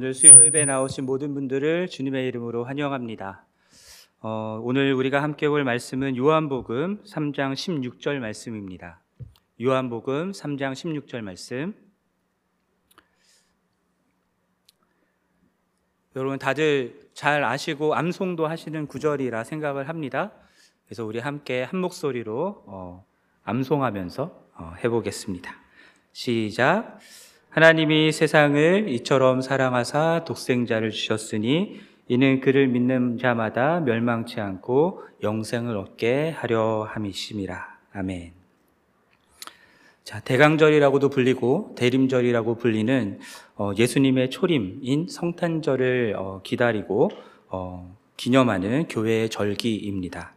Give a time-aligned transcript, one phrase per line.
[0.00, 3.44] 오늘 수요 예배 나오신 모든 분들을 주님의 이름으로 환영합니다.
[4.20, 9.02] 어, 오늘 우리가 함께 볼 말씀은 요한복음 3장 16절 말씀입니다.
[9.60, 11.74] 요한복음 3장 16절 말씀.
[16.16, 20.32] 여러분 다들 잘 아시고 암송도 하시는 구절이라 생각을 합니다.
[20.86, 23.04] 그래서 우리 함께 한 목소리로 어,
[23.42, 25.54] 암송하면서 어, 해보겠습니다.
[26.12, 27.00] 시작.
[27.50, 36.86] 하나님이 세상을 이처럼 사랑하사 독생자를 주셨으니 이는 그를 믿는 자마다 멸망치 않고 영생을 얻게 하려
[36.88, 37.78] 함이심이라.
[37.92, 38.34] 아멘.
[40.04, 43.18] 자, 대강절이라고도 불리고 대림절이라고 불리는
[43.56, 47.10] 어, 예수님의 초림인 성탄절을 어, 기다리고
[47.48, 50.34] 어, 기념하는 교회의 절기입니다.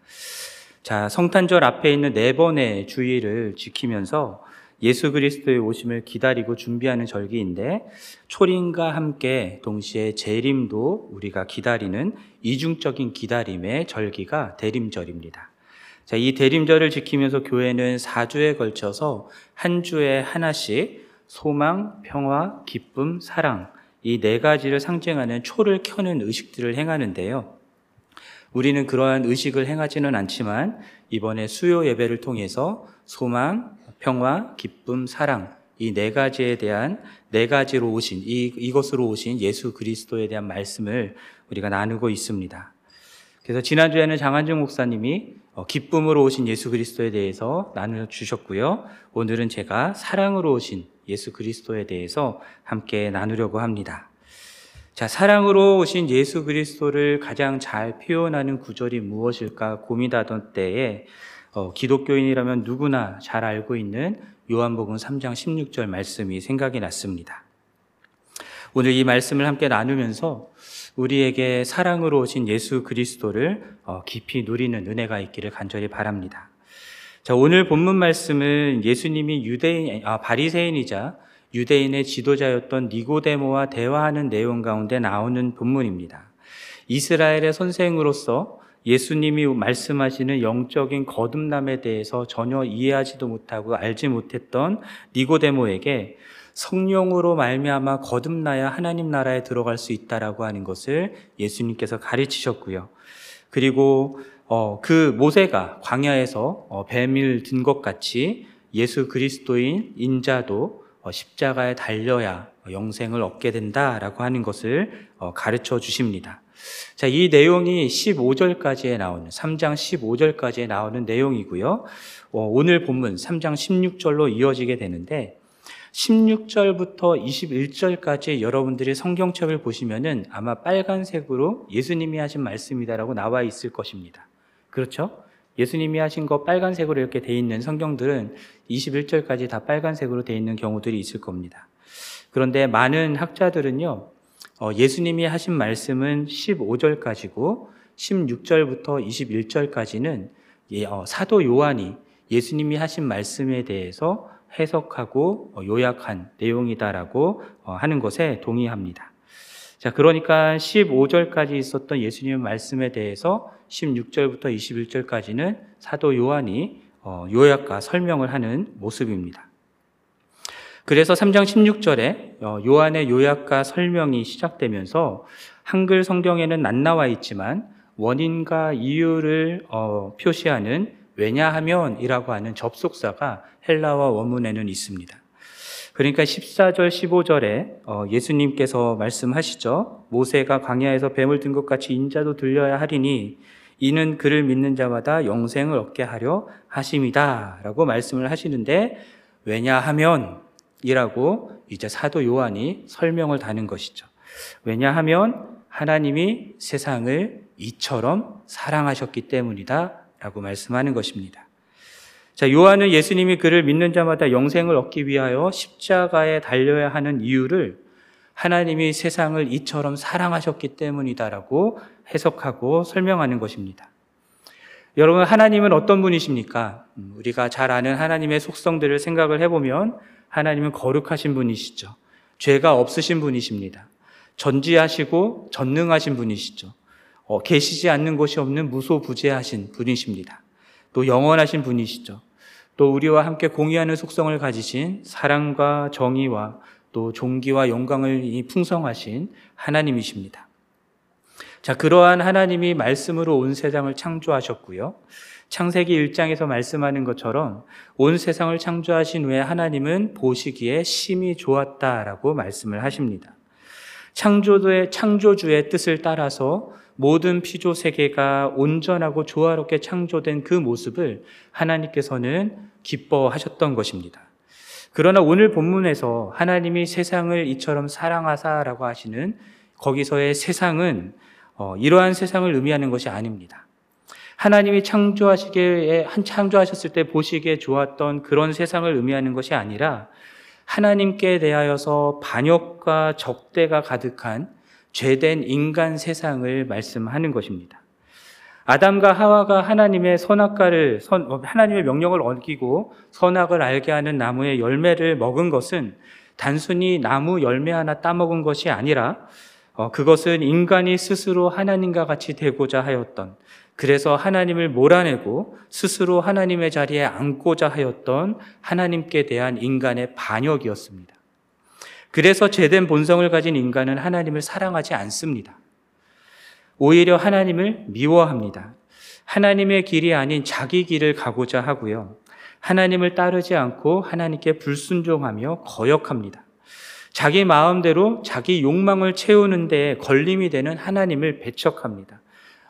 [0.81, 4.43] 자, 성탄절 앞에 있는 네 번의 주의를 지키면서
[4.83, 7.85] 예수 그리스도의 오심을 기다리고 준비하는 절기인데
[8.27, 15.49] 초림과 함께 동시에 재림도 우리가 기다리는 이중적인 기다림의 절기가 대림절입니다.
[16.03, 23.71] 자, 이 대림절을 지키면서 교회는 4주에 걸쳐서 한 주에 하나씩 소망, 평화, 기쁨, 사랑
[24.03, 27.57] 이 네 가지를 상징하는 초를 켜는 의식들을 행하는데요.
[28.51, 36.11] 우리는 그러한 의식을 행하지는 않지만 이번에 수요 예배를 통해서 소망, 평화, 기쁨, 사랑 이 네
[36.11, 41.15] 가지에 대한 네 가지로 오신 이 이것으로 오신 예수 그리스도에 대한 말씀을
[41.49, 42.73] 우리가 나누고 있습니다.
[43.43, 48.85] 그래서 지난주에는 장한중 목사님이 어, 기쁨으로 오신 예수 그리스도에 대해서 나누어 주셨고요.
[49.13, 54.09] 오늘은 제가 사랑으로 오신 예수 그리스도에 대해서 함께 나누려고 합니다.
[54.93, 61.05] 자, 사랑으로 오신 예수 그리스도를 가장 잘 표현하는 구절이 무엇일까 고민하던 때에
[61.53, 64.19] 어, 기독교인이라면 누구나 잘 알고 있는
[64.51, 67.43] 요한복음 3장 16절 말씀이 생각이 났습니다.
[68.73, 70.49] 오늘 이 말씀을 함께 나누면서
[70.95, 76.49] 우리에게 사랑으로 오신 예수 그리스도를 어, 깊이 누리는 은혜가 있기를 간절히 바랍니다.
[77.21, 81.17] 자, 오늘 본문 말씀은 예수님이 유대인, 아, 바리새인이자
[81.53, 86.31] 유대인의 지도자였던 니고데모와 대화하는 내용 가운데 나오는 본문입니다.
[86.87, 94.81] 이스라엘의 선생으로서 예수님이 말씀하시는 영적인 거듭남에 대해서 전혀 이해하지도 못하고 알지 못했던
[95.15, 96.17] 니고데모에게
[96.53, 102.89] 성령으로 말미암아 거듭나야 하나님 나라에 들어갈 수 있다라고 하는 것을 예수님께서 가르치셨고요.
[103.49, 111.73] 그리고 어, 그 모세가 광야에서 어, 뱀을 든 것 같이 예수 그리스도인 인자도 어, 십자가에
[111.75, 116.42] 달려야 영생을 얻게 된다라고 하는 것을 어, 가르쳐 주십니다.
[116.95, 121.85] 자, 이 내용이 15절까지에 나오는, 3장 15절까지에 나오는 내용이고요.
[122.31, 125.39] 어, 오늘 본문 3장 16절로 이어지게 되는데,
[125.93, 134.27] 16절부터 21절까지 여러분들이 성경책을 보시면은 아마 빨간색으로 예수님이 하신 말씀이다라고 나와 있을 것입니다.
[134.71, 135.23] 그렇죠?
[135.59, 138.35] 예수님이 하신 거 빨간색으로 이렇게 돼 있는 성경들은
[138.71, 141.67] 21절까지 다 빨간색으로 돼 있는 경우들이 있을 겁니다.
[142.31, 144.13] 그런데 많은 학자들은요, 어,
[144.75, 150.29] 예수님이 하신 말씀은 15절까지고 16절부터 21절까지는
[150.71, 151.95] 예, 어, 사도 요한이
[152.31, 159.11] 예수님이 하신 말씀에 대해서 해석하고 어, 요약한 내용이다라고 하는 것에 동의합니다.
[159.77, 169.49] 자, 그러니까 15절까지 있었던 예수님의 말씀에 대해서 16절부터 21절까지는 사도 요한이 요약과 설명을 하는 모습입니다.
[170.85, 175.25] 그래서 3장 16절에 어, 요한의 요약과 설명이 시작되면서
[175.63, 185.17] 한글 성경에는 안 나와 있지만 원인과 이유를 어, 표시하는 왜냐하면이라고 하는 접속사가 헬라와 원문에는 있습니다.
[185.93, 190.07] 그러니까 14절, 15절에 어, 예수님께서 말씀하시죠.
[190.09, 193.37] 모세가 광야에서 뱀을 든 것 같이 인자도 들려야 하리니
[193.79, 197.59] 이는 그를 믿는 자마다 영생을 얻게 하려 하심이다.
[197.63, 198.97] 라고 말씀을 하시는데
[199.45, 200.42] 왜냐하면
[200.83, 204.05] 이라고 이제 사도 요한이 설명을 다는 것이죠.
[204.63, 211.47] 왜냐하면 하나님이 세상을 이처럼 사랑하셨기 때문이다 라고 말씀하는 것입니다.
[212.35, 217.83] 자, 요한은 예수님이 그를 믿는 자마다 영생을 얻기 위하여 십자가에 달려야 하는 이유를
[218.33, 221.79] 하나님이 세상을 이처럼 사랑하셨기 때문이다라고
[222.13, 223.89] 해석하고 설명하는 것입니다.
[224.97, 226.85] 여러분, 하나님은 어떤 분이십니까?
[226.97, 229.97] 음, 우리가 잘 아는 하나님의 속성들을 생각을 해보면
[230.33, 231.95] 하나님은 거룩하신 분이시죠.
[232.39, 233.87] 죄가 없으신 분이십니다.
[234.35, 236.73] 전지하시고 전능하신 분이시죠.
[237.25, 240.41] 어, 계시지 않는 곳이 없는 무소부재하신 분이십니다.
[240.91, 242.19] 또 영원하신 분이시죠.
[242.77, 246.59] 또 우리와 함께 공유하는 속성을 가지신 사랑과 정의와
[246.91, 250.47] 또 종기와 영광을 이 풍성하신 하나님이십니다.
[251.61, 254.95] 자, 그러한 하나님이 말씀으로 온 세상을 창조하셨고요.
[255.53, 257.63] 창세기 1장에서 말씀하는 것처럼
[257.95, 263.35] 온 세상을 창조하신 후에 하나님은 보시기에 심히 좋았다라고 말씀을 하십니다.
[264.13, 274.21] 창조주의, 창조주의 뜻을 따라서 모든 피조 세계가 온전하고 조화롭게 창조된 그 모습을 하나님께서는 기뻐하셨던 것입니다.
[274.91, 279.37] 그러나 오늘 본문에서 하나님이 세상을 이처럼 사랑하사라고 하시는
[279.77, 281.13] 거기서의 세상은
[281.53, 283.67] 어, 이러한 세상을 의미하는 것이 아닙니다.
[284.35, 290.07] 하나님이 창조하시기에 한 창조하셨을 때 보시기에 좋았던 그런 세상을 의미하는 것이 아니라
[290.65, 294.49] 하나님께 대하여서 반역과 적대가 가득한
[294.91, 297.81] 죄된 인간 세상을 말씀하는 것입니다.
[298.65, 301.01] 아담과 하와가 하나님의 선악과를
[301.43, 305.97] 하나님의 명령을 어기고 선악을 알게 하는 나무의 열매를 먹은 것은
[306.37, 309.17] 단순히 나무 열매 하나 따먹은 것이 아니라
[309.73, 313.35] 어, 그것은 인간이 스스로 하나님과 같이 되고자 하였던
[313.75, 321.13] 그래서 하나님을 몰아내고 스스로 하나님의 자리에 앉고자 하였던 하나님께 대한 인간의 반역이었습니다.
[322.11, 325.57] 그래서 제된 본성을 가진 인간은 하나님을 사랑하지 않습니다.
[326.77, 328.75] 오히려 하나님을 미워합니다.
[329.25, 332.17] 하나님의 길이 아닌 자기 길을 가고자 하고요.
[332.59, 336.43] 하나님을 따르지 않고 하나님께 불순종하며 거역합니다.
[337.11, 342.21] 자기 마음대로 자기 욕망을 채우는 데 걸림이 되는 하나님을 배척합니다.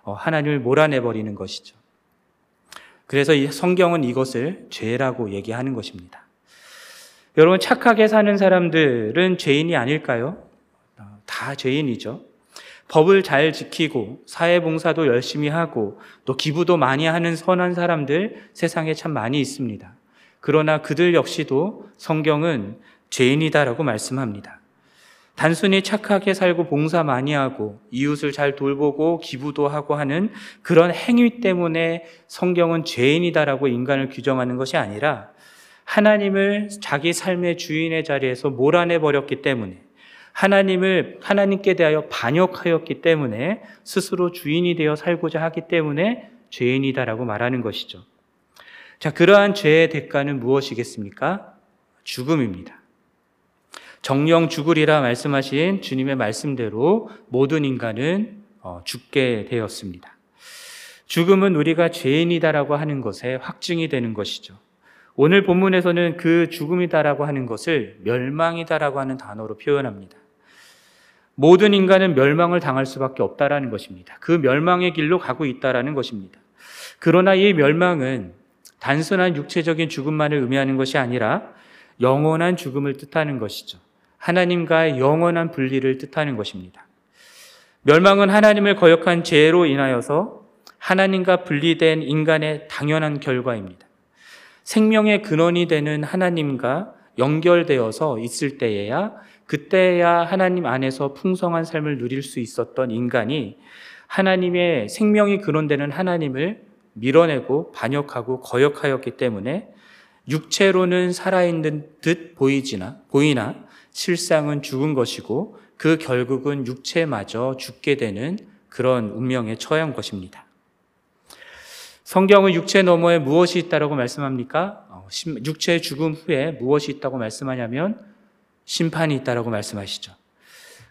[0.03, 1.75] 어, 하나님을 몰아내버리는 것이죠.
[3.07, 6.23] 그래서 성경은 이것을 죄라고 얘기하는 것입니다.
[7.37, 10.37] 여러분, 착하게 사는 사람들은 죄인이 아닐까요?
[10.97, 12.21] 어, 다 죄인이죠.
[12.89, 19.39] 법을 잘 지키고 사회봉사도 열심히 하고 또 기부도 많이 하는 선한 사람들 세상에 참 많이
[19.39, 19.93] 있습니다.
[20.39, 22.77] 그러나 그들 역시도 성경은
[23.09, 24.59] 죄인이다라고 말씀합니다.
[25.35, 30.31] 단순히 착하게 살고 봉사 많이 하고 이웃을 잘 돌보고 기부도 하고 하는
[30.61, 35.29] 그런 행위 때문에 성경은 죄인이다라고 인간을 규정하는 것이 아니라
[35.85, 39.81] 하나님을 자기 삶의 주인의 자리에서 몰아내 버렸기 때문에
[40.33, 48.03] 하나님을 하나님께 대하여 반역하였기 때문에 스스로 주인이 되어 살고자 하기 때문에 죄인이다라고 말하는 것이죠.
[48.99, 51.55] 자, 그러한 죄의 대가는 무엇이겠습니까?
[52.03, 52.82] 죽음입니다.
[54.03, 60.17] 정령 죽으리라 말씀하신 주님의 말씀대로 모든 인간은 어, 죽게 되었습니다.
[61.05, 64.55] 죽음은 우리가 죄인이다라고 하는 것에 확증이 되는 것이죠.
[65.15, 70.17] 오늘 본문에서는 그 죽음이다라고 하는 것을 멸망이다라고 하는 단어로 표현합니다.
[71.35, 74.17] 모든 인간은 멸망을 당할 수밖에 없다라는 것입니다.
[74.19, 76.39] 그 멸망의 길로 가고 있다라는 것입니다.
[76.99, 78.33] 그러나 이 멸망은
[78.81, 81.53] 단순한 육체적인 죽음만을 의미하는 것이 아니라
[82.01, 83.79] 영원한 죽음을 뜻하는 것이죠.
[84.23, 86.87] 하나님과의 영원한 분리를 뜻하는 것입니다.
[87.81, 90.43] 멸망은 하나님을 거역한 죄로 인하여서
[90.77, 93.85] 하나님과 분리된 인간의 당연한 결과입니다.
[94.63, 99.13] 생명의 근원이 되는 하나님과 연결되어서 있을 때에야
[99.45, 103.57] 그때야 하나님 안에서 풍성한 삶을 누릴 수 있었던 인간이
[104.07, 106.61] 하나님의 생명이 근원되는 하나님을
[106.93, 109.67] 밀어내고 반역하고 거역하였기 때문에
[110.29, 113.62] 육체로는 살아있는 듯 보이지나 보이나
[113.93, 120.45] 실상은 죽은 것이고 그 결국은 육체마저 죽게 되는 그런 운명에 처한 것입니다.
[122.03, 124.85] 성경은 육체 너머에 무엇이 있다고 말씀합니까?
[124.89, 125.07] 어,
[125.45, 127.99] 육체 죽음 후에 무엇이 있다고 말씀하냐면
[128.65, 130.13] 심판이 있다고 말씀하시죠.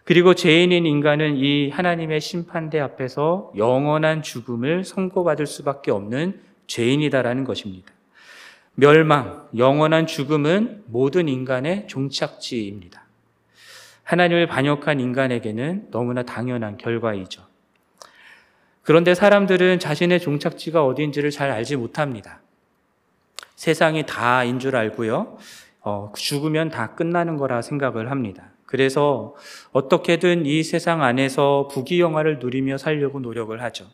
[0.04, 7.92] 그리고 죄인인 인간은 이 하나님의 심판대 앞에서 영원한 죽음을 선고받을 수밖에 없는 죄인이다라는 것입니다.
[8.74, 13.02] 멸망, 영원한 죽음은 모든 인간의 종착지입니다.
[14.04, 17.42] 하나님을 반역한 인간에게는 너무나 당연한 결과이죠.
[18.82, 22.40] 그런데 사람들은 자신의 종착지가 어디인지를 잘 알지 못합니다.
[23.54, 25.36] 세상이 다인 줄 알고요.
[25.82, 28.50] 어, 죽으면 다 끝나는 거라 생각을 합니다.
[28.64, 29.36] 그래서
[29.72, 33.86] 어떻게든 이 세상 안에서 부귀영화를 누리며 살려고 노력을 하죠.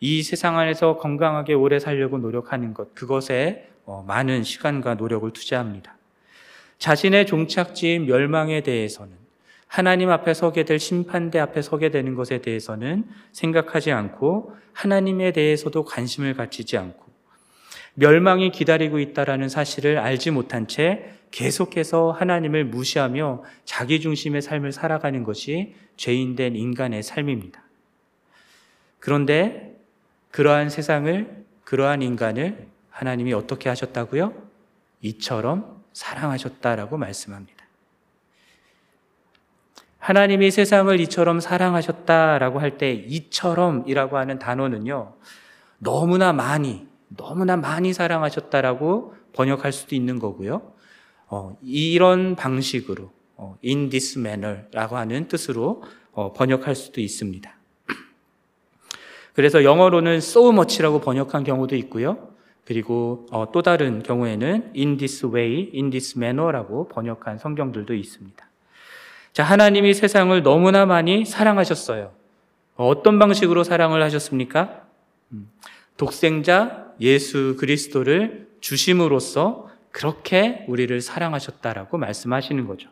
[0.00, 3.73] 이 세상 안에서 건강하게 오래 살려고 노력하는 것, 그것에 어,
[4.06, 5.96] 많은 시간과 노력을 투자합니다.
[6.78, 9.12] 자신의 종착지인 멸망에 대해서는
[9.66, 16.34] 하나님 앞에 서게 될 심판대 앞에 서게 되는 것에 대해서는 생각하지 않고 하나님에 대해서도 관심을
[16.34, 17.04] 갖지지 않고
[17.94, 25.74] 멸망이 기다리고 있다라는 사실을 알지 못한 채 계속해서 하나님을 무시하며 자기 중심의 삶을 살아가는 것이
[25.96, 27.62] 죄인된 인간의 삶입니다.
[29.00, 29.76] 그런데
[30.30, 34.32] 그러한 세상을 그러한 인간을 하나님이 어떻게 하셨다고요?
[35.00, 37.64] 이처럼 사랑하셨다라고 말씀합니다.
[39.98, 45.14] 하나님이 세상을 이처럼 사랑하셨다라고 할 때 이처럼이라고 하는 단어는요.
[45.78, 50.72] 너무나 많이 너무나 많이 사랑하셨다라고 번역할 수도 있는 거고요.
[51.26, 55.82] 어, 이런 방식으로 어, in this manner라고 하는 뜻으로
[56.12, 57.52] 어, 번역할 수도 있습니다.
[59.34, 62.33] 그래서 영어로는 so much라고 번역한 경우도 있고요.
[62.64, 68.48] 그리고 어, 또 다른 경우에는 in this way, in this manner라고 번역한 성경들도 있습니다.
[69.32, 72.12] 자, 하나님이 세상을 너무나 많이 사랑하셨어요.
[72.76, 74.82] 어떤 방식으로 사랑을 하셨습니까?
[75.32, 75.50] 음,
[75.96, 82.88] 독생자 예수 그리스도를 주심으로써 그렇게 우리를 사랑하셨다라고 말씀하시는 거죠.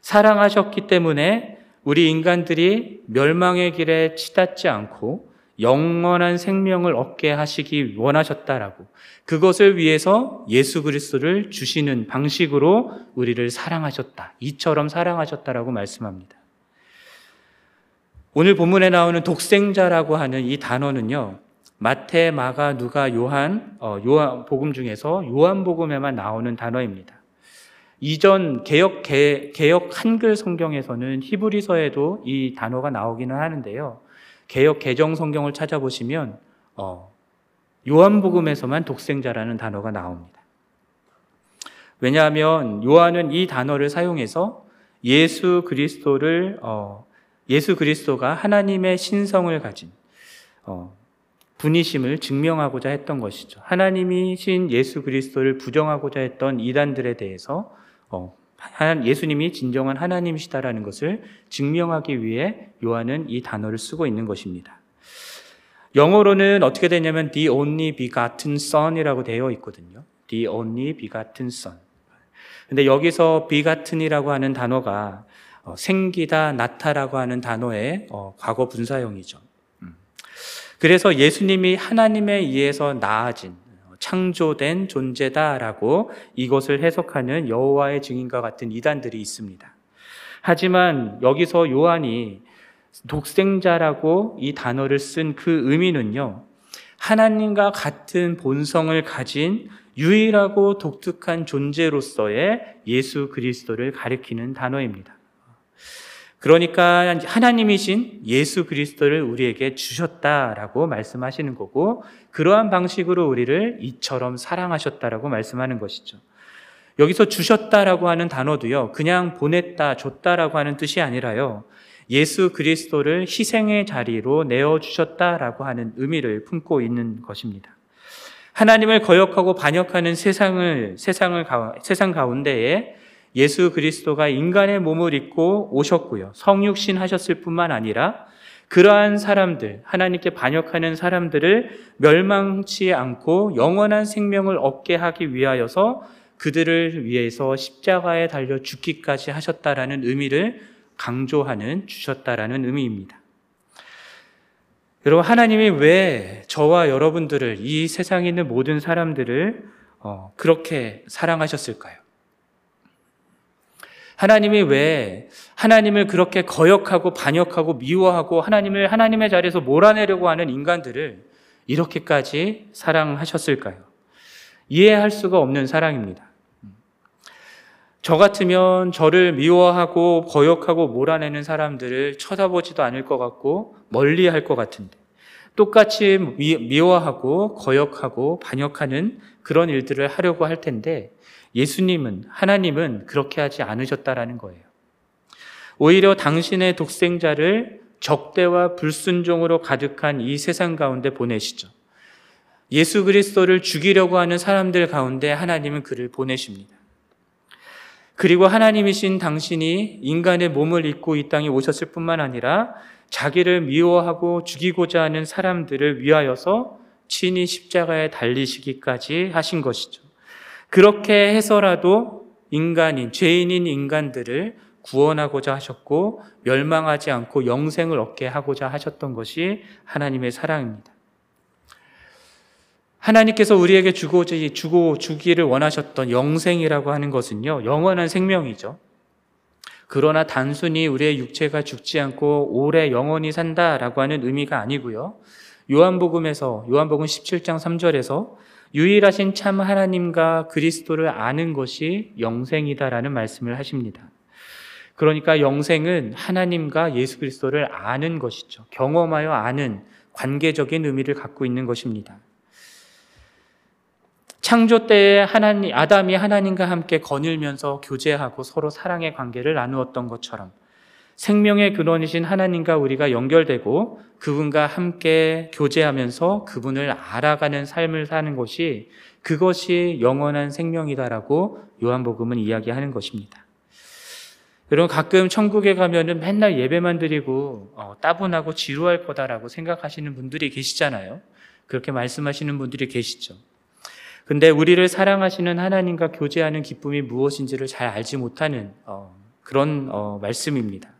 [0.00, 5.29] 사랑하셨기 때문에 우리 인간들이 멸망의 길에 치닫지 않고
[5.60, 8.86] 영원한 생명을 얻게 하시기 원하셨다라고
[9.24, 14.34] 그것을 위해서 예수 그리스도를 주시는 방식으로 우리를 사랑하셨다.
[14.40, 16.36] 이처럼 사랑하셨다라고 말씀합니다.
[18.32, 21.40] 오늘 본문에 나오는 독생자라고 하는 이 단어는요.
[21.78, 27.14] 마태, 마가, 누가, 요한, 어, 요한 복음 중에서 요한 복음에만 나오는 단어입니다.
[28.00, 34.00] 이전 개혁 개, 개혁 한글 성경에서는 히브리서에도 이 단어가 나오기는 하는데요.
[34.50, 36.36] 개혁 개정 성경을 찾아보시면
[36.74, 37.14] 어,
[37.88, 40.40] 요한복음에서만 독생자라는 단어가 나옵니다.
[42.00, 44.66] 왜냐하면 요한은 이 단어를 사용해서
[45.04, 47.06] 예수 그리스도를 어,
[47.48, 49.92] 예수 그리스도가 하나님의 신성을 가진
[50.64, 50.96] 어,
[51.58, 53.60] 분이심을 증명하고자 했던 것이죠.
[53.62, 57.72] 하나님이신 예수 그리스도를 부정하고자 했던 이단들에 대해서
[58.08, 58.36] 어,
[59.04, 64.80] 예수님이 진정한 하나님이시다라는 것을 증명하기 위해 요한은 이 단어를 쓰고 있는 것입니다.
[65.94, 70.04] 영어로는 어떻게 되냐면 the only begotten son이라고 되어 있거든요.
[70.28, 71.78] the only begotten son.
[72.68, 75.24] 근데 여기서 begotten이라고 하는 단어가
[75.62, 79.40] 어, 생기다, 나타라고 하는 단어의 어, 과거 분사형이죠.
[79.82, 79.96] 음.
[80.78, 83.56] 그래서 예수님이 하나님에 의해서 나아진
[84.00, 89.74] 창조된 존재다라고 이것을 해석하는 여호와의 증인과 같은 이단들이 있습니다.
[90.42, 92.42] 하지만 여기서 요한이
[93.06, 96.44] 독생자라고 이 단어를 쓴 그 의미는요.
[96.98, 105.19] 하나님과 같은 본성을 가진 유일하고 독특한 존재로서의 예수 그리스도를 가리키는 단어입니다.
[106.40, 116.18] 그러니까 하나님이신 예수 그리스도를 우리에게 주셨다라고 말씀하시는 거고 그러한 방식으로 우리를 이처럼 사랑하셨다라고 말씀하는 것이죠.
[116.98, 118.92] 여기서 주셨다라고 하는 단어도요.
[118.92, 121.64] 그냥 보냈다, 줬다라고 하는 뜻이 아니라요.
[122.08, 127.76] 예수 그리스도를 희생의 자리로 내어 주셨다라고 하는 의미를 품고 있는 것입니다.
[128.54, 131.46] 하나님을 거역하고 반역하는 세상을 세상을
[131.82, 132.96] 세상 가운데에
[133.36, 136.32] 예수 그리스도가 인간의 몸을 입고 오셨고요.
[136.34, 138.26] 성육신 하셨을 뿐만 아니라
[138.68, 146.02] 그러한 사람들, 하나님께 반역하는 사람들을 멸망치 않고 영원한 생명을 얻게 하기 위하여서
[146.36, 150.60] 그들을 위해서 십자가에 달려 죽기까지 하셨다라는 의미를
[150.96, 153.20] 강조하는 주셨다라는 의미입니다.
[155.06, 159.64] 여러분, 하나님이 왜 저와 여러분들을 이 세상에 있는 모든 사람들을
[159.98, 161.99] 어, 그렇게 사랑하셨을까요?
[164.20, 171.24] 하나님이 왜 하나님을 그렇게 거역하고 반역하고 미워하고 하나님을 하나님의 자리에서 몰아내려고 하는 인간들을
[171.66, 173.76] 이렇게까지 사랑하셨을까요?
[174.68, 176.28] 이해할 수가 없는 사랑입니다.
[178.02, 184.98] 저 같으면 저를 미워하고 거역하고 몰아내는 사람들을 쳐다보지도 않을 것 같고 멀리 할 것 같은데
[185.56, 191.10] 똑같이 미 워하고 거역하고 반역하는 그런 일들을 하려고 할 텐데
[191.54, 194.60] 예수님은, 하나님은 그렇게 하지 않으셨다라는 거예요.
[195.78, 201.68] 오히려 당신의 독생자를 적대와 불순종으로 가득한 이 세상 가운데 보내시죠.
[202.72, 206.76] 예수 그리스도를 죽이려고 하는 사람들 가운데 하나님은 그를 보내십니다.
[208.14, 212.74] 그리고 하나님이신 당신이 인간의 몸을 입고 이 땅에 오셨을 뿐만 아니라
[213.08, 216.78] 자기를 미워하고 죽이고자 하는 사람들을 위하여서
[217.08, 220.02] 친히 십자가에 달리시기까지 하신 것이죠.
[220.70, 230.30] 그렇게 해서라도 인간인, 죄인인 인간들을 구원하고자 하셨고 멸망하지 않고 영생을 얻게 하고자 하셨던 것이 하나님의
[230.30, 230.92] 사랑입니다.
[232.98, 238.78] 하나님께서 우리에게 주고, 주고 주기를 원하셨던 영생이라고 하는 것은요, 영원한 생명이죠.
[239.86, 245.16] 그러나 단순히 우리의 육체가 죽지 않고 오래 영원히 산다라고 하는 의미가 아니고요.
[245.70, 248.36] 요한복음에서, 요한복음 17장 3절에서
[248.74, 254.10] 유일하신 참 하나님과 그리스도를 아는 것이 영생이다라는 말씀을 하십니다.
[254.94, 258.66] 그러니까 영생은 하나님과 예수 그리스도를 아는 것이죠.
[258.70, 262.18] 경험하여 아는 관계적인 의미를 갖고 있는 것입니다.
[264.40, 270.52] 창조 때에 하나님, 아담이 하나님과 함께 거닐면서 교제하고 서로 사랑의 관계를 나누었던 것처럼
[271.20, 278.88] 생명의 근원이신 하나님과 우리가 연결되고 그분과 함께 교제하면서 그분을 알아가는 삶을 사는 것이
[279.20, 283.44] 그것이 영원한 생명이다라고 요한복음은 이야기하는 것입니다.
[284.72, 291.20] 여러분 가끔 천국에 가면은 맨날 예배만 드리고 어, 따분하고 지루할 거다라고 생각하시는 분들이 계시잖아요.
[291.66, 293.34] 그렇게 말씀하시는 분들이 계시죠.
[294.24, 300.94] 근데 우리를 사랑하시는 하나님과 교제하는 기쁨이 무엇인지를 잘 알지 못하는 어, 그런 어, 말씀입니다.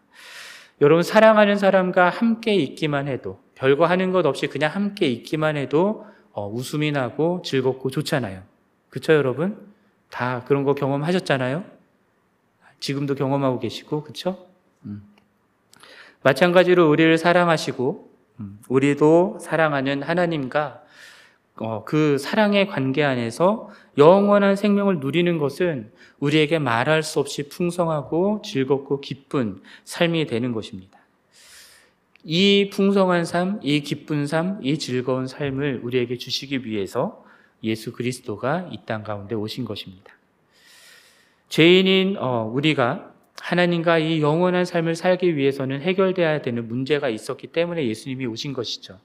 [0.80, 6.48] 여러분 사랑하는 사람과 함께 있기만 해도 별거 하는 것 없이 그냥 함께 있기만 해도 어,
[6.48, 8.42] 웃음이 나고 즐겁고 좋잖아요.
[8.88, 9.58] 그쵸 여러분?
[10.08, 11.64] 다 그런 거 경험하셨잖아요.
[12.80, 14.46] 지금도 경험하고 계시고 그쵸?
[14.86, 15.02] 음.
[16.22, 18.10] 마찬가지로 우리를 사랑하시고
[18.40, 20.82] 음, 우리도 사랑하는 하나님과
[21.60, 29.00] 어, 그 사랑의 관계 안에서 영원한 생명을 누리는 것은 우리에게 말할 수 없이 풍성하고 즐겁고
[29.00, 30.98] 기쁜 삶이 되는 것입니다.
[32.24, 37.24] 이 풍성한 삶, 이 기쁜 삶, 이 즐거운 삶을 우리에게 주시기 위해서
[37.62, 40.14] 예수 그리스도가 이 땅 가운데 오신 것입니다.
[41.50, 48.24] 죄인인 어, 우리가 하나님과 이 영원한 삶을 살기 위해서는 해결돼야 되는 문제가 있었기 때문에 예수님이
[48.26, 48.98] 오신 것이죠.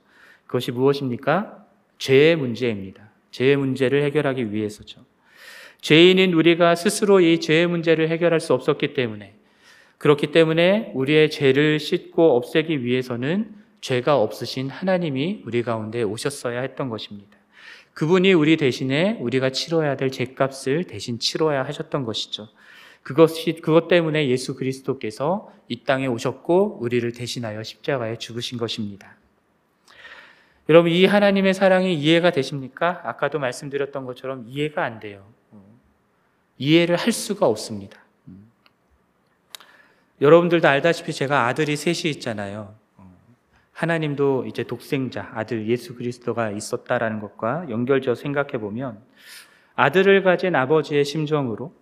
[0.46, 1.65] 그것이 무엇입니까?
[1.98, 3.10] 죄의 문제입니다.
[3.32, 5.06] 죄의 문제를 해결하기 위해서죠.
[5.82, 9.36] 죄인인 우리가 스스로 이 죄의 문제를 해결할 수 없었기 때문에
[9.98, 17.38] 그렇기 때문에 우리의 죄를 씻고 없애기 위해서는 죄가 없으신 하나님이 우리 가운데 오셨어야 했던 것입니다.
[17.94, 22.50] 그분이 우리 대신에 우리가 치러야 될 죄값을 대신 치러야 하셨던 것이죠.
[23.04, 29.16] 그것이 그것 때문에 예수 그리스도께서 이 땅에 오셨고 우리를 대신하여 십자가에 죽으신 것입니다.
[30.68, 33.02] 여러분 이 하나님의 사랑이 이해가 되십니까?
[33.04, 35.26] 아까도 말씀드렸던 것처럼 이해가 안 돼요.
[36.58, 38.00] 이해를 할 수가 없습니다.
[40.22, 42.74] 여러분들도 알다시피 제가 아들이 셋이 있잖아요.
[43.74, 49.02] 하나님도 이제 독생자 아들 예수 그리스도가 있었다라는 것과 연결지어 생각해 보면
[49.76, 51.74] 아들을 가진 아버지의 심정으로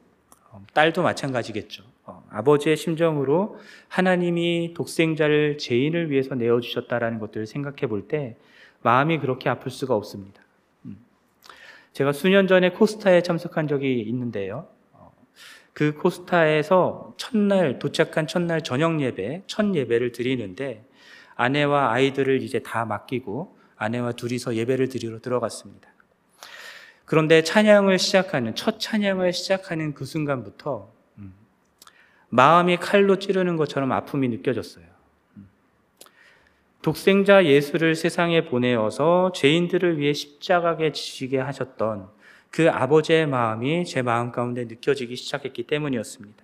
[0.50, 1.84] 어, 딸도 마찬가지겠죠.
[2.06, 8.36] 어, 아버지의 심정으로 하나님이 독생자를 죄인을 위해서 내어 주셨다라는 것들을 생각해 볼 때
[8.84, 10.42] 마음이 그렇게 아플 수가 없습니다.
[10.86, 10.98] 음.
[11.94, 14.68] 제가 수년 전에 코스타에 참석한 적이 있는데요.
[14.92, 15.12] 어,
[15.74, 20.86] 그 코스타에서 첫날 도착한 첫날 저녁 예배, 첫 예배를 드리는데
[21.36, 25.90] 아내와 아이들을 이제 다 맡기고 아내와 둘이서 예배를 드리러 들어갔습니다.
[27.06, 31.34] 그런데 찬양을 시작하는 첫 찬양을 시작하는 그 순간부터 음,
[32.30, 34.93] 마음이 칼로 찌르는 것처럼 아픔이 느껴졌어요.
[36.84, 42.10] 독생자 예수를 세상에 보내어서 죄인들을 위해 십자가에 지시게 하셨던
[42.52, 46.44] 그 아버지의 마음이 제 마음 가운데 느껴지기 시작했기 때문이었습니다.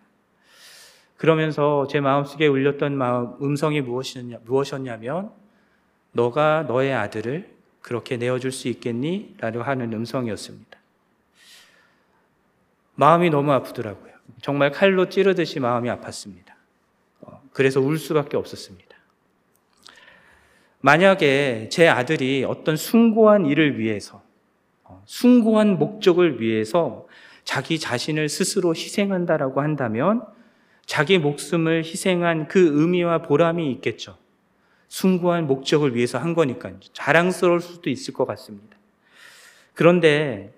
[1.18, 5.32] 그러면서 제 마음속에 울렸던 마음, 음성이 무엇이었냐, 무엇이었냐면
[6.14, 9.36] 너가 너의 아들을 그렇게 내어줄 수 있겠니?
[9.40, 10.80] 라고 하는 음성이었습니다.
[12.96, 14.14] 마음이 너무 아프더라고요.
[14.42, 16.54] 정말 칼로 찌르듯이 마음이 아팠습니다.
[17.22, 18.89] 어, 그래서 울 수밖에 없었습니다.
[20.82, 24.22] 만약에 제 아들이 어떤 숭고한 일을 위해서,
[24.84, 27.08] 어, 숭고한 목적을 위해서
[27.44, 30.24] 자기 자신을 스스로 희생한다라고 한다면
[30.86, 34.18] 자기 목숨을 희생한 그 의미와 보람이 있겠죠.
[34.88, 36.80] 숭고한 목적을 위해서 한 거니까요.
[36.94, 38.78] 자랑스러울 수도 있을 것 같습니다.
[39.74, 40.54] 그런데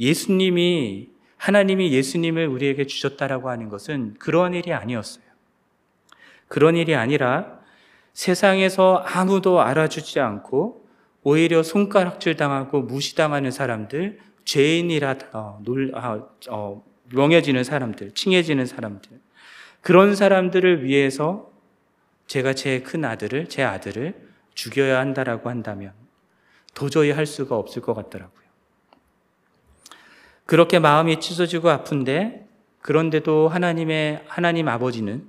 [0.00, 5.24] 예수님이 하나님이 예수님을 우리에게 주셨다라고 하는 것은 그런 일이 아니었어요.
[6.48, 7.55] 그런 일이 아니라
[8.16, 10.86] 세상에서 아무도 알아주지 않고
[11.22, 19.20] 오히려 손가락질 당하고 무시당하는 사람들, 죄인이라 어, 놀, 아, 어, 명해지는 사람들, 칭해지는 사람들,
[19.82, 21.50] 그런 사람들을 위해서
[22.26, 24.14] 제가 제 큰 아들을, 제 아들을
[24.54, 25.92] 죽여야 한다라고 한다면
[26.74, 28.46] 도저히 할 수가 없을 것 같더라고요.
[30.46, 32.48] 그렇게 마음이 찢어지고 아픈데
[32.80, 35.28] 그런데도 하나님의 하나님 아버지는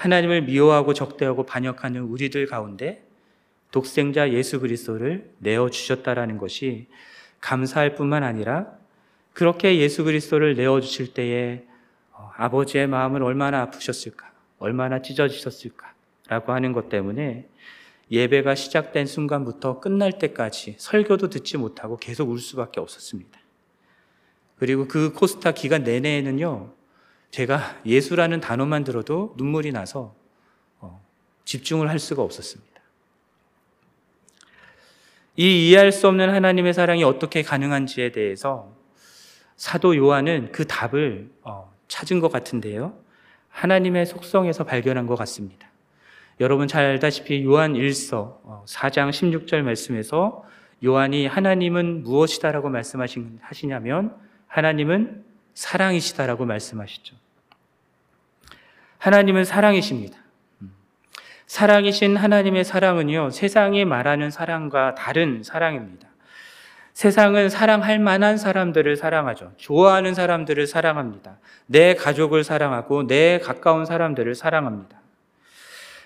[0.00, 3.04] 하나님을 미워하고 적대하고 반역하는 우리들 가운데
[3.70, 6.86] 독생자 예수 그리스도를 내어 주셨다라는 것이
[7.40, 8.72] 감사할 뿐만 아니라
[9.34, 11.66] 그렇게 예수 그리스도를 내어 주실 때에
[12.12, 17.46] 어, 아버지의 마음을 얼마나 아프셨을까, 얼마나 찢어지셨을까라고 하는 것 때문에
[18.10, 23.38] 예배가 시작된 순간부터 끝날 때까지 설교도 듣지 못하고 계속 울 수밖에 없었습니다.
[24.58, 26.79] 그리고 그 코스타 기간 내내에는요,
[27.30, 30.14] 제가 예수라는 단어만 들어도 눈물이 나서
[30.80, 31.00] 어,
[31.44, 32.70] 집중을 할 수가 없었습니다.
[35.36, 38.74] 이 이해할 수 없는 하나님의 사랑이 어떻게 가능한지에 대해서
[39.56, 42.98] 사도 요한은 그 답을 어, 찾은 것 같은데요.
[43.48, 45.68] 하나님의 속성에서 발견한 것 같습니다.
[46.40, 50.44] 여러분 잘 알다시피 요한 1서 4장 16절 말씀에서
[50.82, 54.16] 요한이 하나님은 무엇이다라고 말씀하시냐면
[54.46, 57.16] 하나님은 사랑이시다라고 말씀하시죠.
[58.98, 60.18] 하나님은 사랑이십니다.
[61.46, 66.08] 사랑이신 하나님의 사랑은요, 세상이 말하는 사랑과 다른 사랑입니다.
[66.92, 69.52] 세상은 사랑할 만한 사람들을 사랑하죠.
[69.56, 71.38] 좋아하는 사람들을 사랑합니다.
[71.66, 75.00] 내 가족을 사랑하고 내 가까운 사람들을 사랑합니다.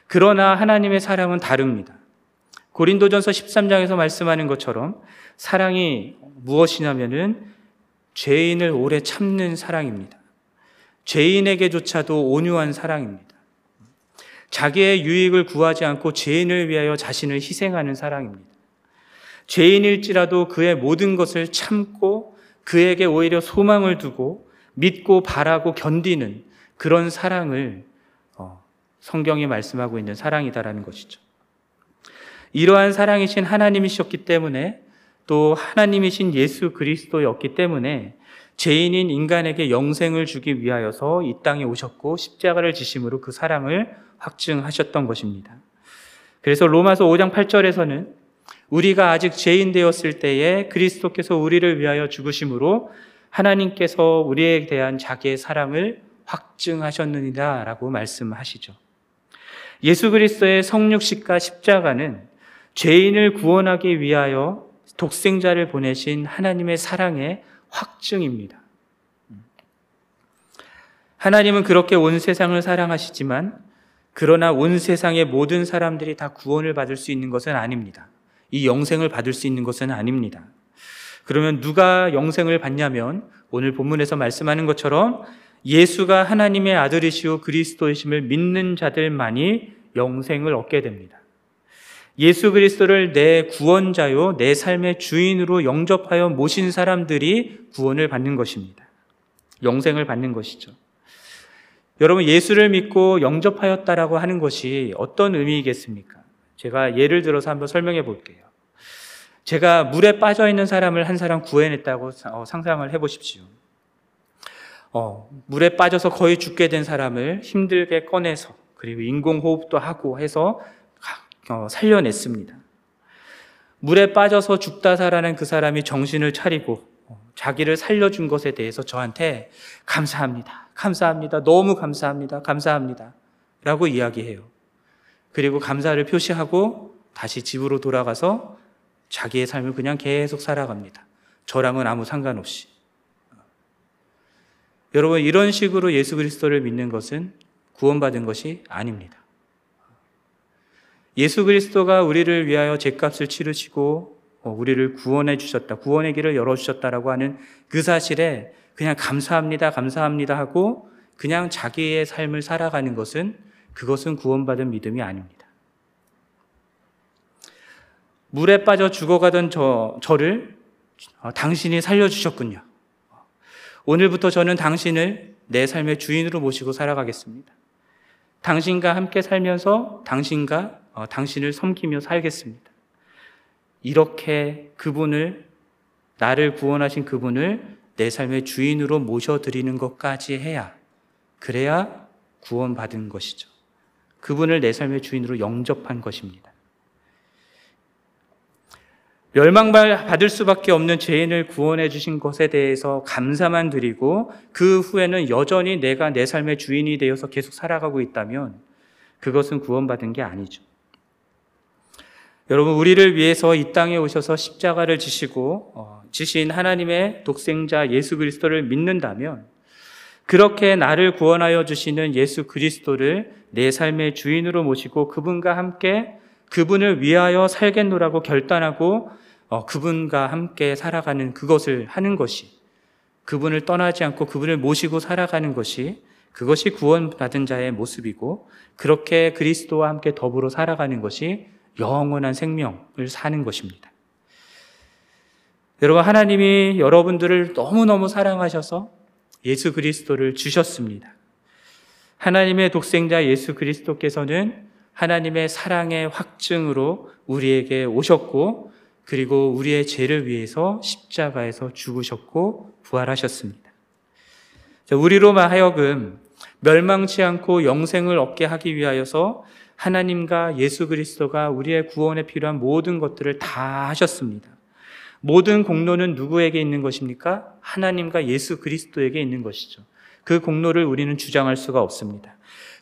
[0.06, 1.94] 그러나 하나님의 사랑은 다릅니다.
[2.72, 5.00] 고린도전서 13장에서 말씀하는 것처럼
[5.36, 7.53] 사랑이 무엇이냐면은
[8.14, 10.18] 죄인을 오래 참는 사랑입니다.
[11.04, 13.34] 죄인에게조차도 온유한 사랑입니다.
[14.50, 18.44] 자기의 유익을 구하지 않고 죄인을 위하여 자신을 희생하는 사랑입니다.
[19.46, 26.44] 죄인일지라도 그의 모든 것을 참고 그에게 오히려 소망을 두고 믿고 바라고 견디는
[26.76, 27.84] 그런 사랑을
[28.36, 28.64] 어,
[29.00, 31.20] 성경이 말씀하고 있는 사랑이다라는 것이죠.
[32.52, 34.83] 이러한 사랑이신 하나님이셨기 때문에
[35.26, 38.14] 또 하나님이신 예수 그리스도였기 때문에
[38.56, 45.56] 죄인인 인간에게 영생을 주기 위하여서 이 땅에 오셨고 십자가를 지심으로 그 사랑을 확증하셨던 것입니다.
[46.40, 48.08] 그래서 로마서 5장 8절에서는
[48.68, 52.90] 우리가 아직 죄인 되었을 때에 그리스도께서 우리를 위하여 죽으심으로
[53.30, 58.74] 하나님께서 우리에 대한 자기의 사랑을 확증하셨느니라라고 말씀하시죠.
[59.82, 62.22] 예수 그리스도의 성육식과 십자가는
[62.74, 64.63] 죄인을 구원하기 위하여
[64.96, 68.60] 독생자를 보내신 하나님의 사랑의 확증입니다.
[71.16, 73.58] 하나님은 그렇게 온 세상을 사랑하시지만
[74.12, 78.08] 그러나 온 세상의 모든 사람들이 다 구원을 받을 수 있는 것은 아닙니다.
[78.50, 80.44] 이 영생을 받을 수 있는 것은 아닙니다.
[81.24, 85.24] 그러면 누가 영생을 받냐면 오늘 본문에서 말씀하는 것처럼
[85.64, 91.18] 예수가 하나님의 아들이시오 그리스도이심을 믿는 자들만이 영생을 얻게 됩니다.
[92.18, 98.86] 예수 그리스도를 내 구원자요, 내 삶의 주인으로 영접하여 모신 사람들이 구원을 받는 것입니다.
[99.62, 100.72] 영생을 받는 것이죠.
[102.00, 106.22] 여러분, 예수를 믿고 영접하였다라고 하는 것이 어떤 의미이겠습니까?
[106.56, 108.44] 제가 예를 들어서 한번 설명해 볼게요.
[109.44, 113.42] 제가 물에 빠져 있는 사람을 한 사람 구해냈다고 어, 상상을 해 보십시오.
[114.92, 120.83] 어, 물에 빠져서 거의 죽게 된 사람을 힘들게 꺼내서 그리고 인공호흡도 하고 해서 어,
[121.68, 122.54] 살려냈습니다.
[123.80, 129.50] 물에 빠져서 죽다 살아난 그 사람이 정신을 차리고 어, 자기를 살려준 것에 대해서 저한테
[129.84, 130.68] 감사합니다.
[130.74, 131.44] 감사합니다.
[131.44, 132.42] 너무 감사합니다.
[132.42, 133.14] 감사합니다.
[133.62, 134.42] 라고 이야기해요.
[135.32, 138.58] 그리고 감사를 표시하고 다시 집으로 돌아가서
[139.08, 141.06] 자기의 삶을 그냥 계속 살아갑니다.
[141.46, 142.68] 저랑은 아무 상관없이.
[144.94, 147.34] 여러분, 이런 식으로 예수 그리스도를 믿는 것은
[147.74, 149.23] 구원받은 것이 아닙니다.
[151.16, 155.76] 예수 그리스도가 우리를 위하여 죄값을 치르시고 어, 우리를 구원해 주셨다.
[155.76, 159.70] 구원의 길을 열어 주셨다라고 하는 그 사실에 그냥 감사합니다.
[159.70, 163.38] 감사합니다 하고 그냥 자기의 삶을 살아가는 것은
[163.72, 165.46] 그것은 구원받은 믿음이 아닙니다.
[168.30, 170.56] 물에 빠져 죽어가던 저, 저를
[171.20, 172.62] 어, 당신이 살려주셨군요.
[173.84, 177.52] 오늘부터 저는 당신을 내 삶의 주인으로 모시고 살아가겠습니다.
[178.42, 182.70] 당신과 함께 살면서 당신과 어, 당신을 섬기며 살겠습니다.
[183.82, 185.44] 이렇게 그분을
[186.18, 190.74] 나를 구원하신 그분을 내 삶의 주인으로 모셔드리는 것까지 해야
[191.38, 192.06] 그래야
[192.40, 193.48] 구원받은 것이죠.
[194.20, 196.52] 그분을 내 삶의 주인으로 영접한 것입니다.
[199.32, 206.24] 멸망받을 수밖에 없는 죄인을 구원해 주신 것에 대해서 감사만 드리고 그 후에는 여전히 내가 내
[206.24, 208.60] 삶의 주인이 되어서 계속 살아가고 있다면
[209.18, 210.62] 그것은 구원받은 게 아니죠.
[212.50, 219.46] 여러분, 우리를 위해서 이 땅에 오셔서 십자가를 지시고, 어, 지신 하나님의 독생자 예수 그리스도를 믿는다면,
[220.26, 226.14] 그렇게 나를 구원하여 주시는 예수 그리스도를 내 삶의 주인으로 모시고 그분과 함께
[226.50, 229.10] 그분을 위하여 살겠노라고 결단하고
[229.48, 232.58] 어, 그분과 함께 살아가는 그것을 하는 것이
[233.24, 236.02] 그분을 떠나지 않고 그분을 모시고 살아가는 것이
[236.32, 243.90] 그것이 구원받은 자의 모습이고 그렇게 그리스도와 함께 더불어 살아가는 것이 영원한 생명을 사는 것입니다.
[245.82, 248.90] 여러분, 하나님이 여러분들을 너무너무 사랑하셔서
[249.44, 251.14] 예수 그리스도를 주셨습니다.
[252.16, 258.72] 하나님의 독생자 예수 그리스도께서는 하나님의 사랑의 확증으로 우리에게 오셨고
[259.04, 263.60] 그리고 우리의 죄를 위해서 십자가에서 죽으셨고 부활하셨습니다.
[264.92, 266.18] 우리로만 하여금
[266.60, 269.44] 멸망치 않고 영생을 얻게 하기 위하여서
[269.84, 274.48] 하나님과 예수 그리스도가 우리의 구원에 필요한 모든 것들을 다 하셨습니다.
[275.20, 277.54] 모든 공로는 누구에게 있는 것입니까?
[277.60, 279.82] 하나님과 예수 그리스도에게 있는 것이죠.
[280.22, 282.34] 그 공로를 우리는 주장할 수가 없습니다.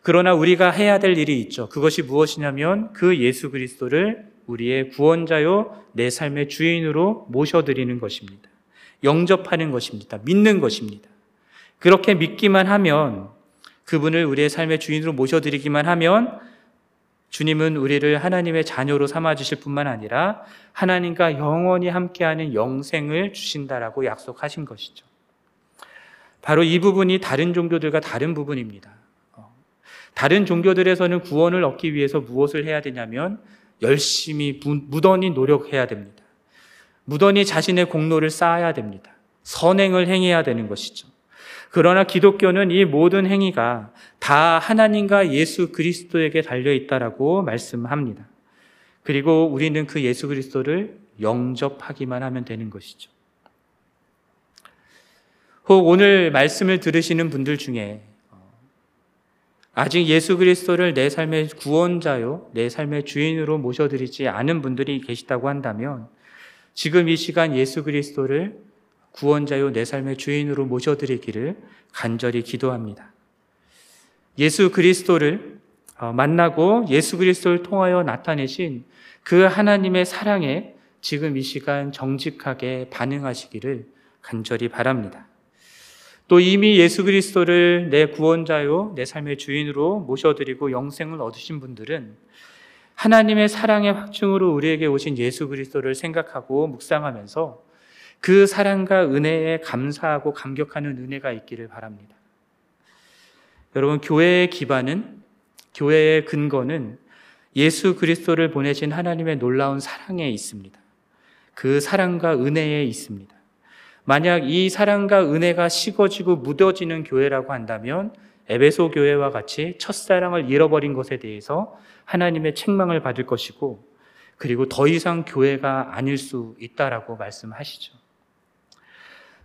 [0.02, 1.68] 그러나 우리가 해야 될 일이 있죠.
[1.68, 8.48] 그것이 무엇이냐면 그 예수 그리스도를 우리의 구원자요, 내 삶의 주인으로 모셔드리는 것입니다.
[9.02, 10.20] 영접하는 것입니다.
[10.24, 11.08] 믿는 것입니다.
[11.80, 13.28] 그렇게 믿기만 하면
[13.86, 16.51] 그분을 우리의 삶의 주인으로 모셔드리기만 하면
[17.32, 20.42] 주님은 우리를 하나님의 자녀로 삼아 주실 뿐만 아니라
[20.72, 25.06] 하나님과 영원히 함께하는 영생을 주신다라고 약속하신 것이죠.
[26.42, 28.90] 바로 이 부분이 다른 종교들과 다른 부분입니다.
[29.32, 29.50] 어,
[30.12, 33.40] 다른 종교들에서는 구원을 얻기 위해서 무엇을 해야 되냐면
[33.80, 36.22] 열심히 무던히 노력해야 됩니다.
[37.04, 39.10] 무던히 자신의 공로를 쌓아야 됩니다.
[39.44, 41.08] 선행을 행해야 되는 것이죠.
[41.72, 48.28] 그러나 기독교는 이 모든 행위가 다 하나님과 예수 그리스도에게 달려 있다라고 말씀합니다.
[49.02, 53.10] 그리고 우리는 그 예수 그리스도를 영접하기만 하면 되는 것이죠.
[55.70, 58.02] 혹 오늘 말씀을 들으시는 분들 중에
[59.72, 66.06] 아직 예수 그리스도를 내 삶의 구원자요, 내 삶의 주인으로 모셔드리지 않은 분들이 계시다고 한다면
[66.74, 68.58] 지금 이 시간 예수 그리스도를
[69.12, 71.56] 구원자요 내 삶의 주인으로 모셔드리기를
[71.92, 73.12] 간절히 기도합니다.
[74.38, 75.60] 예수 그리스도를
[75.98, 78.84] 어, 만나고 예수 그리스도를 통하여 나타내신
[79.22, 83.86] 그 하나님의 사랑에 지금 이 시간 정직하게 반응하시기를
[84.20, 85.26] 간절히 바랍니다.
[86.28, 92.16] 또 이미 예수 그리스도를 내 구원자요, 내 삶의 주인으로 모셔드리고 영생을 얻으신 분들은
[92.94, 97.62] 하나님의 사랑의 확증으로 우리에게 오신 예수 그리스도를 생각하고 묵상하면서
[98.22, 102.14] 그 사랑과 은혜에 감사하고 감격하는 은혜가 있기를 바랍니다.
[103.74, 105.20] 여러분, 교회의 기반은,
[105.74, 106.98] 교회의 근거는
[107.56, 110.78] 예수 그리스도를 보내신 하나님의 놀라운 사랑에 있습니다.
[111.54, 113.34] 그 사랑과 은혜에 있습니다.
[114.04, 118.14] 만약 이 사랑과 은혜가 식어지고 묻어지는 교회라고 한다면
[118.48, 123.84] 에베소 교회와 같이 첫사랑을 잃어버린 것에 대해서 하나님의 책망을 받을 것이고
[124.36, 128.01] 그리고 더 이상 교회가 아닐 수 있다라고 말씀하시죠.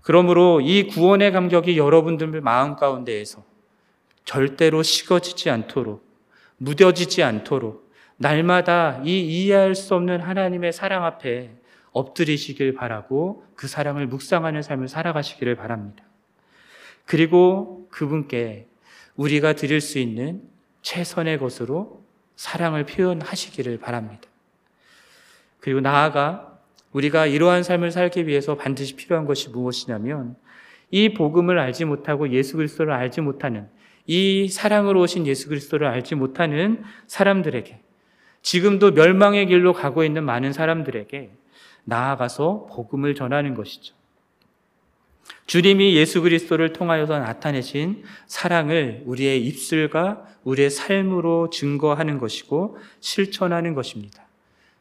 [0.01, 3.43] 그러므로 이 구원의 감격이 여러분들 마음 가운데에서
[4.23, 6.05] 절대로 식어지지 않도록
[6.57, 11.51] 무뎌지지 않도록 날마다 이 이해할 수 없는 하나님의 사랑 앞에
[11.91, 16.03] 엎드리시길 바라고 그 사랑을 묵상하는 삶을 살아가시기를 바랍니다.
[17.05, 18.67] 그리고 그분께
[19.15, 20.41] 우리가 드릴 수 있는
[20.81, 22.03] 최선의 것으로
[22.35, 24.23] 사랑을 표현하시기를 바랍니다.
[25.59, 26.46] 그리고 나아가
[26.97, 30.35] 우리가 이러한 삶을 살기 위해서 반드시 필요한 것이 무엇이냐면
[30.89, 33.67] 이 복음을 알지 못하고 예수 그리스도를 알지 못하는
[34.07, 37.81] 이 사랑으로 오신 예수 그리스도를 알지 못하는 사람들에게
[38.41, 41.31] 지금도 멸망의 길로 가고 있는 많은 사람들에게
[41.83, 43.95] 나아가서 복음을 전하는 것이죠.
[45.45, 54.26] 주님이 예수 그리스도를 통하여서 나타내신 사랑을 우리의 입술과 우리의 삶으로 증거하는 것이고 실천하는 것입니다.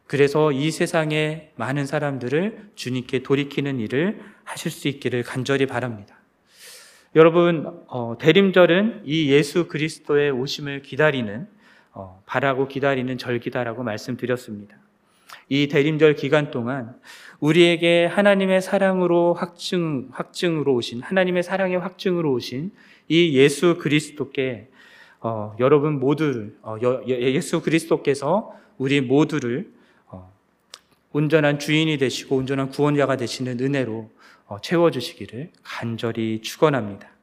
[0.07, 6.17] 그래서 이 세상의 많은 사람들을 주님께 돌이키는 일을 하실 수 있기를 간절히 바랍니다.
[7.17, 11.49] 여러분, 어, 대림절은 이 예수 그리스도의 오심을 기다리는,
[11.93, 14.77] 어, 바라고 기다리는 절기다라고 말씀드렸습니다.
[15.49, 16.95] 이 대림절 기간 동안
[17.41, 22.71] 우리에게 하나님의 사랑으로 확증, 확증으로 오신, 하나님의 사랑의 확증으로 오신
[23.09, 24.69] 이 예수 그리스도께
[25.21, 26.77] 어, 여러분 모두를, 어,
[27.09, 29.76] 예수 그리스도께서 우리 모두를
[31.17, 34.11] 온전한 주인이 되시고 온전한 구원자가 되시는 은혜로
[34.49, 37.16] 어, 채워주시기를 간절히 축원합니다.